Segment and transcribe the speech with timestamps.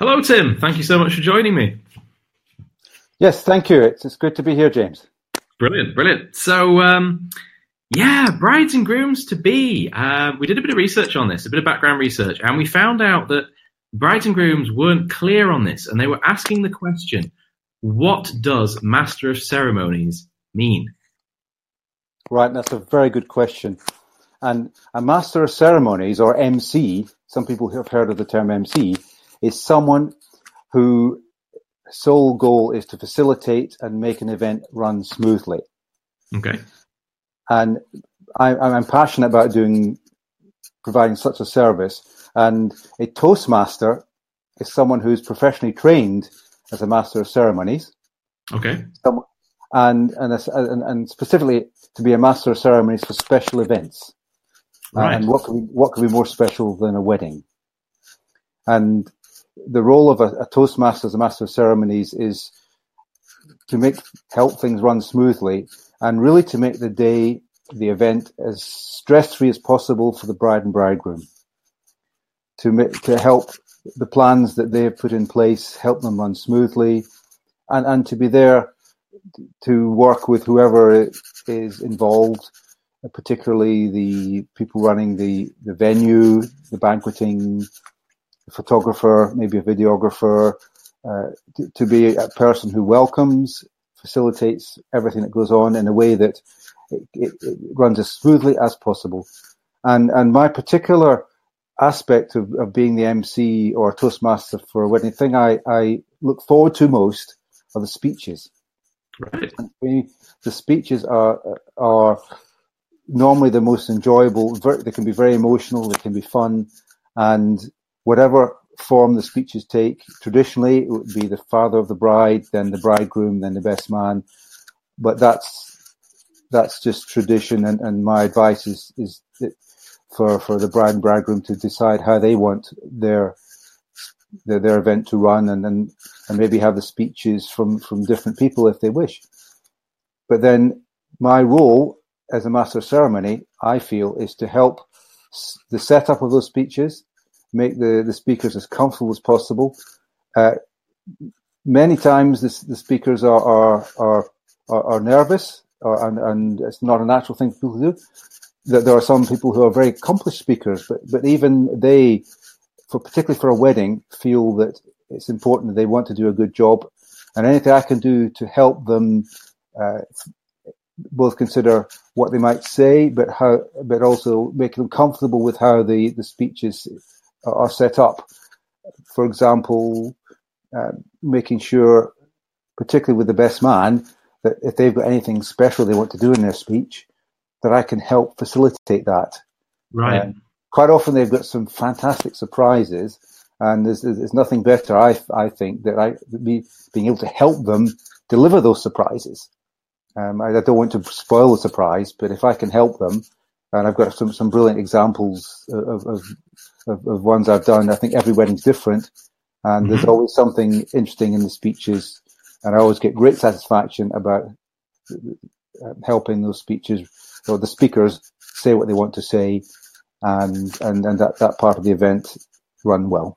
[0.00, 0.56] Hello, Tim.
[0.56, 1.76] Thank you so much for joining me.
[3.18, 3.82] Yes, thank you.
[3.82, 5.06] It's, it's good to be here, James.
[5.58, 6.34] Brilliant, brilliant.
[6.34, 7.28] So, um,
[7.94, 9.90] yeah, brides and grooms to be.
[9.92, 12.56] Uh, we did a bit of research on this, a bit of background research, and
[12.56, 13.48] we found out that
[13.92, 17.30] brides and grooms weren't clear on this, and they were asking the question,
[17.82, 20.94] what does Master of Ceremonies mean?
[22.30, 23.76] Right, that's a very good question.
[24.40, 28.96] And a Master of Ceremonies, or MC, some people have heard of the term MC,
[29.42, 30.12] is someone
[30.72, 31.22] who
[31.90, 35.58] sole goal is to facilitate and make an event run smoothly.
[36.34, 36.60] Okay.
[37.48, 37.78] And
[38.38, 39.98] I, I'm passionate about doing,
[40.84, 42.02] providing such a service.
[42.36, 44.04] And a Toastmaster
[44.60, 46.30] is someone who's professionally trained
[46.70, 47.92] as a Master of Ceremonies.
[48.52, 48.84] Okay.
[49.72, 51.66] And, and, and, and specifically
[51.96, 54.12] to be a Master of Ceremonies for special events.
[54.92, 55.14] Right.
[55.14, 57.42] And what could, be, what could be more special than a wedding?
[58.66, 59.10] And
[59.68, 62.50] the role of a, a Toastmaster as a Master of Ceremonies is
[63.68, 63.96] to make
[64.32, 65.68] help things run smoothly
[66.00, 67.40] and really to make the day,
[67.72, 71.22] the event, as stress free as possible for the bride and bridegroom.
[72.58, 73.50] To make, to help
[73.96, 77.04] the plans that they have put in place help them run smoothly,
[77.68, 78.74] and and to be there
[79.64, 81.08] to work with whoever
[81.46, 82.50] is involved,
[83.14, 87.64] particularly the people running the the venue, the banqueting,
[88.50, 90.54] photographer, maybe a videographer,
[91.04, 93.64] uh, to, to, be a person who welcomes,
[93.96, 96.40] facilitates everything that goes on in a way that
[96.90, 99.26] it, it, it runs as smoothly as possible.
[99.84, 101.24] And and my particular
[101.80, 106.42] aspect of, of being the MC or Toastmaster for a wedding thing I, I look
[106.46, 107.36] forward to most
[107.74, 108.50] are the speeches.
[109.18, 109.52] Right.
[109.80, 111.40] the speeches are
[111.76, 112.20] are
[113.06, 114.54] normally the most enjoyable.
[114.54, 115.88] They can be very emotional.
[115.88, 116.68] They can be fun,
[117.16, 117.60] and
[118.04, 120.02] whatever form the speeches take.
[120.22, 123.90] Traditionally, it would be the father of the bride, then the bridegroom, then the best
[123.90, 124.24] man.
[124.98, 125.66] But that's
[126.50, 129.22] that's just tradition, and, and my advice is is
[130.16, 133.36] for for the bride and bridegroom to decide how they want their
[134.46, 135.90] their, their event to run, and then
[136.28, 139.22] and maybe have the speeches from from different people if they wish.
[140.28, 140.82] But then
[141.18, 141.98] my role
[142.32, 144.80] as a master of ceremony, I feel, is to help
[145.70, 147.04] the setup of those speeches,
[147.52, 149.76] make the, the speakers as comfortable as possible.
[150.36, 150.54] Uh,
[151.64, 154.30] many times the, the speakers are, are, are,
[154.68, 157.98] are, nervous or, and, and it's not a natural thing for people to do.
[158.66, 162.24] That there are some people who are very accomplished speakers, but, but even they,
[162.90, 166.32] for particularly for a wedding, feel that it's important that they want to do a
[166.32, 166.86] good job.
[167.34, 169.24] And anything I can do to help them
[169.80, 170.00] uh,
[170.98, 175.82] both consider what they might say, but how, but also make them comfortable with how
[175.82, 176.86] the, the speeches
[177.44, 178.28] are set up.
[179.14, 180.16] For example,
[180.76, 180.92] uh,
[181.22, 182.12] making sure,
[182.76, 184.06] particularly with the best man,
[184.42, 187.06] that if they've got anything special they want to do in their speech,
[187.62, 189.38] that I can help facilitate that.
[189.92, 190.20] Right.
[190.20, 190.32] Uh,
[190.70, 193.18] quite often they've got some fantastic surprises,
[193.58, 196.64] and there's, there's nothing better, I, I think, that I be
[196.94, 197.88] being able to help them
[198.28, 199.48] deliver those surprises.
[200.16, 203.22] Um, I, I, don't want to spoil the surprise, but if I can help them,
[203.72, 206.22] and I've got some, some brilliant examples of, of,
[206.86, 207.90] of, of ones I've done.
[207.90, 209.10] I think every wedding's different,
[209.64, 209.94] and mm-hmm.
[209.94, 212.20] there's always something interesting in the speeches,
[212.62, 214.44] and I always get great satisfaction about
[215.10, 217.08] uh, helping those speeches
[217.48, 219.62] or the speakers say what they want to say,
[220.22, 222.36] and and and that that part of the event
[222.84, 223.36] run well.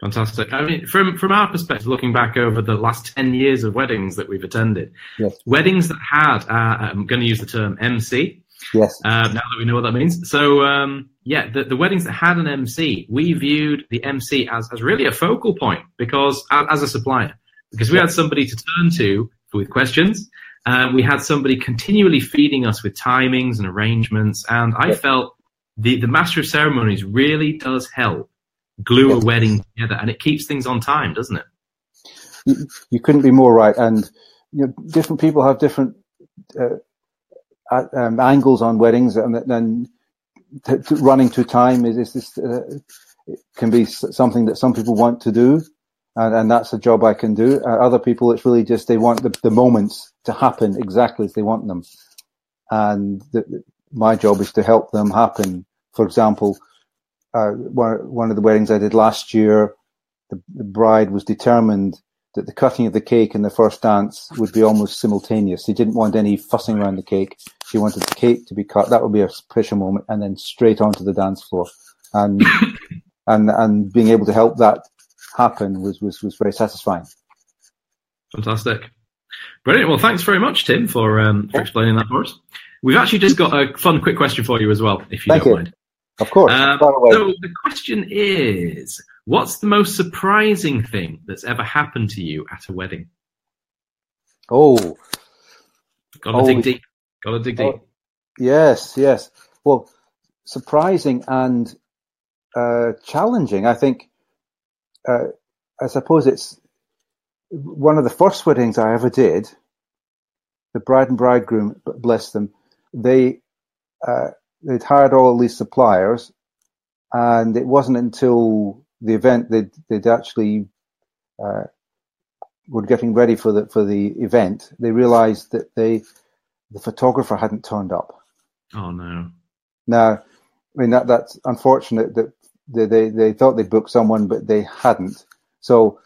[0.00, 0.50] Fantastic.
[0.52, 4.16] I mean, from from our perspective, looking back over the last ten years of weddings
[4.16, 5.36] that we've attended, yes.
[5.44, 8.42] weddings that had, uh, I'm going to use the term MC,
[8.74, 9.00] Yes.
[9.04, 10.28] Uh, now that we know what that means.
[10.30, 14.68] So, um, yeah, the, the, weddings that had an MC, we viewed the MC as,
[14.72, 17.34] as really a focal point because, as a supplier,
[17.72, 20.28] because we had somebody to turn to with questions.
[20.66, 24.44] Uh, we had somebody continually feeding us with timings and arrangements.
[24.48, 25.34] And I felt
[25.76, 28.30] the, the master of ceremonies really does help
[28.82, 31.44] glue a wedding together and it keeps things on time, doesn't it?
[32.46, 33.76] You, you couldn't be more right.
[33.76, 34.10] And
[34.52, 35.96] you know, different people have different
[36.58, 36.76] uh,
[37.70, 39.88] um, angles on weddings, and then
[40.66, 42.78] t- t- running to time is, is this, uh,
[43.56, 45.62] can be something that some people want to do,
[46.16, 47.60] and, and that's a job I can do.
[47.64, 51.34] Uh, other people, it's really just they want the, the moments to happen exactly as
[51.34, 51.82] they want them,
[52.70, 53.62] and the,
[53.92, 55.66] my job is to help them happen.
[55.94, 56.56] For example,
[57.34, 59.74] uh, one, one of the weddings I did last year,
[60.30, 62.00] the, the bride was determined
[62.34, 65.64] that the cutting of the cake and the first dance would be almost simultaneous.
[65.64, 67.36] She didn't want any fussing around the cake.
[67.70, 68.90] She wanted the cake to be cut.
[68.90, 71.66] That would be a special moment, and then straight onto the dance floor.
[72.12, 72.42] And
[73.26, 74.82] and and being able to help that
[75.36, 77.04] happen was was was very satisfying.
[78.34, 78.82] Fantastic,
[79.64, 79.88] brilliant.
[79.88, 82.38] Well, thanks very much, Tim, for um, for explaining that for us.
[82.82, 85.44] We've actually just got a fun, quick question for you as well, if you Thank
[85.44, 85.56] don't you.
[85.56, 85.74] mind.
[86.18, 86.52] Of course.
[86.52, 92.22] Um, the so the question is, what's the most surprising thing that's ever happened to
[92.22, 93.08] you at a wedding?
[94.50, 94.96] oh,
[96.20, 96.82] Got to Oh, dig deep.
[97.24, 97.80] Got to dig Oh.
[98.38, 99.30] Yes, yes.
[99.64, 99.90] Well,
[100.44, 101.72] surprising and
[102.56, 103.66] uh, challenging.
[103.66, 104.08] I think.
[105.08, 105.28] Uh,
[105.82, 106.60] I suppose it's
[107.50, 109.48] one of the first weddings I ever did.
[110.74, 112.52] The bride and bridegroom, bless them,
[112.92, 113.40] they
[114.06, 114.28] uh,
[114.62, 116.32] they'd hired all these suppliers,
[117.12, 120.68] and it wasn't until the event they'd, they'd actually
[121.42, 121.64] uh,
[122.68, 124.72] were getting ready for the for the event.
[124.78, 126.02] They realised that they
[126.70, 128.20] the photographer hadn't turned up.
[128.74, 129.30] Oh no.
[129.86, 130.22] Now, I
[130.74, 132.32] mean that that's unfortunate that
[132.68, 135.24] they they, they thought they'd booked someone, but they hadn't.
[135.60, 136.00] So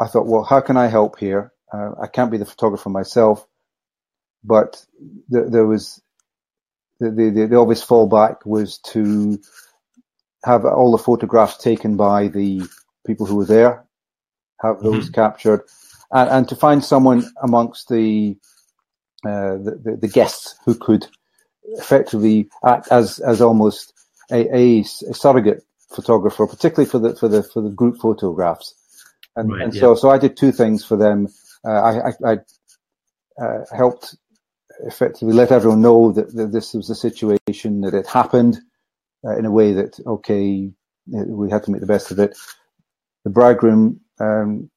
[0.00, 1.52] I thought, well, how can I help here?
[1.72, 3.46] Uh, I can't be the photographer myself,
[4.42, 4.84] but
[5.32, 6.02] th- there was
[6.98, 9.38] the, the the obvious fallback was to
[10.44, 12.62] have all the photographs taken by the
[13.06, 13.84] people who were there,
[14.60, 15.62] have those captured,
[16.10, 18.36] and, and to find someone amongst the,
[19.22, 21.06] the, the the guests who could
[21.64, 23.92] effectively act as as almost
[24.30, 28.74] a, a, a surrogate photographer, particularly for the for the for the group photographs.
[29.36, 29.80] And, Right, and yeah.
[29.80, 31.28] so so I did two things for them.
[31.64, 34.16] Uh, I I, I uh, helped
[34.84, 38.58] effectively let everyone know that, that this was a situation that it happened
[39.24, 40.70] uh, in a way that okay
[41.06, 42.36] we had to make the best of it.
[43.24, 44.70] The bridegroom um,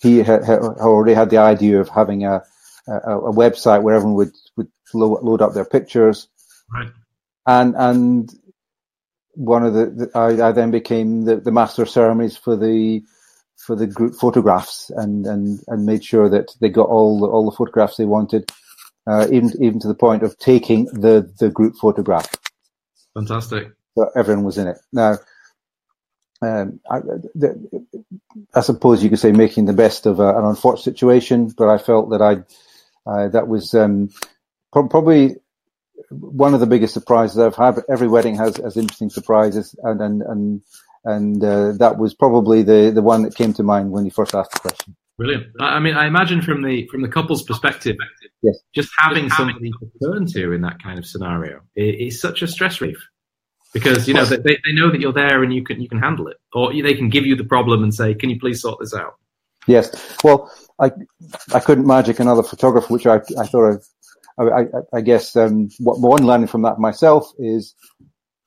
[0.00, 2.42] he had, had already had the idea of having a
[2.88, 6.28] a, a website where everyone would would load, load up their pictures
[6.72, 6.90] Right.
[7.46, 8.30] and and
[9.34, 13.02] one of the, the I, I then became the, the master of ceremonies for the
[13.56, 17.44] for the group photographs and and and made sure that they got all the, all
[17.48, 18.50] the photographs they wanted,
[19.06, 22.34] uh, even even to the point of taking the the group photograph.
[23.14, 23.72] Fantastic.
[23.96, 24.78] So everyone was in it.
[24.92, 25.18] Now,
[26.42, 27.86] um, I, the,
[28.54, 31.78] I suppose you could say making the best of a, an unfortunate situation, but I
[31.78, 32.44] felt that I
[33.08, 34.10] uh, that was um,
[34.72, 35.36] prob- probably
[36.10, 37.80] one of the biggest surprises I've had.
[37.88, 40.62] Every wedding has has interesting surprises, and and and
[41.04, 44.34] and uh, that was probably the the one that came to mind when you first
[44.34, 44.96] asked the question.
[45.16, 45.46] Brilliant.
[45.60, 47.96] I mean, I imagine from the from the couple's perspective,
[48.42, 48.56] Yes.
[48.72, 52.80] just having somebody to turn to in that kind of scenario is such a stress
[52.80, 53.04] relief
[53.74, 55.98] because you know they, they they know that you're there and you can you can
[55.98, 58.78] handle it, or they can give you the problem and say, "Can you please sort
[58.78, 59.14] this out?"
[59.66, 59.90] Yes.
[60.22, 60.90] Well, I
[61.54, 63.82] I couldn't magic another photographer, which I I thought
[64.38, 64.64] I I, I,
[64.94, 67.74] I guess um, what one learning from that myself is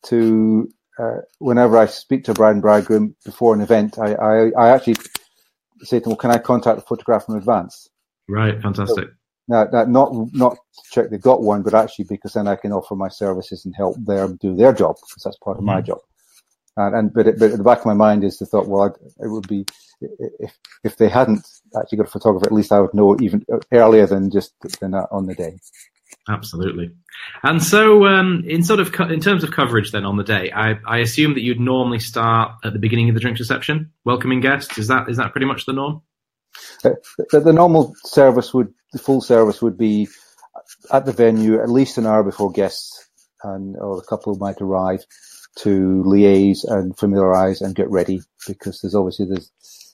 [0.05, 0.69] to
[0.99, 4.69] uh, whenever I speak to a bride and bridegroom before an event, I, I I
[4.69, 4.95] actually
[5.81, 7.89] say to them, well, "Can I contact the photographer in advance?"
[8.29, 8.61] Right.
[8.61, 9.09] Fantastic.
[9.47, 12.71] Now, that not not to check they've got one, but actually because then I can
[12.71, 15.87] offer my services and help them do their job because that's part of my Mhm.
[15.87, 15.99] job.
[16.77, 18.83] And, and but, it, but at the back of my mind is the thought, well,
[18.83, 19.65] I'd, it would be
[20.01, 21.45] if if they hadn't
[21.79, 25.07] actually got a photographer, at least I would know even earlier than just than that
[25.11, 25.59] on the day.
[26.29, 26.91] Absolutely.
[27.43, 30.51] And so, um, in sort of co- in terms of coverage, then on the day,
[30.51, 34.41] I, I assume that you'd normally start at the beginning of the drinks reception, welcoming
[34.41, 34.77] guests.
[34.77, 36.01] Is that is that pretty much the norm?
[36.83, 36.91] Uh,
[37.31, 40.07] the, the normal service would the full service would be
[40.91, 43.07] at the venue at least an hour before guests
[43.43, 45.05] and or the couple might arrive
[45.57, 49.51] to liaise and familiarise and get ready because there's obviously this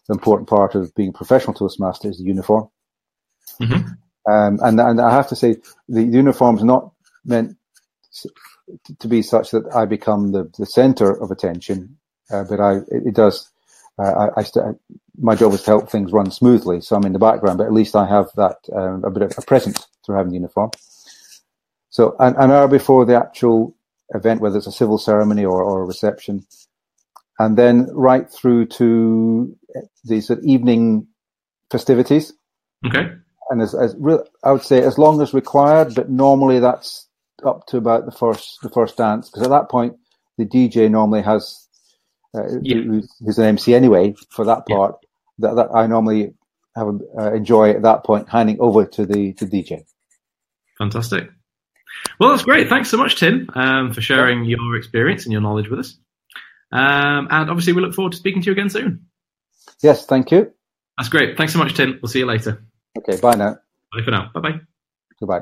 [0.08, 2.70] the important part of being a professional toastmaster is the uniform.
[3.62, 3.98] Mhm.
[4.30, 5.58] Um, and and I have to say
[5.90, 6.92] the uniform's not
[7.26, 7.58] meant
[9.00, 11.98] to be such that I become the, the centre of attention,
[12.32, 13.50] uh, but I it, it does.
[14.00, 14.78] Uh, I, I st-
[15.20, 17.74] my job is to help things run smoothly, so I'm in the background, but at
[17.74, 20.72] least I have that um, a bit of a presence through having the uniform.
[21.90, 23.76] So an, an hour before the actual
[24.14, 26.46] event, whether it's a civil ceremony or, or a reception,
[27.40, 29.56] and then right through to
[30.06, 31.08] the sort of evening
[31.72, 32.34] festivities.
[32.86, 33.10] Okay.
[33.50, 37.08] And as, as re- I would say, as long as required, but normally that's
[37.46, 39.96] up to about the first the first dance because at that point
[40.40, 41.68] the DJ normally has
[42.36, 42.78] uh, Yeah.
[42.78, 44.76] who- who's an MC anyway for that Yeah.
[44.76, 44.96] part.
[45.40, 46.34] That, that I normally
[46.76, 46.88] have
[47.20, 49.84] uh, enjoy at that point handing over to the to DJ.
[50.78, 51.30] Fantastic.
[52.20, 52.70] Well, that's great.
[52.70, 55.98] Thanks so much, Tim, um, for sharing your experience and your knowledge with us.
[56.72, 59.08] Um, and obviously, we look forward to speaking to you again soon.
[59.82, 60.51] Yes, thank you.
[60.98, 61.38] That's great.
[61.38, 62.00] Thanks so much, Tim.
[62.01, 62.63] We'll see you later.
[62.98, 63.58] Okay, bye now.
[63.94, 64.32] Bye for now.
[64.34, 64.60] Bye bye.
[65.20, 65.41] Goodbye.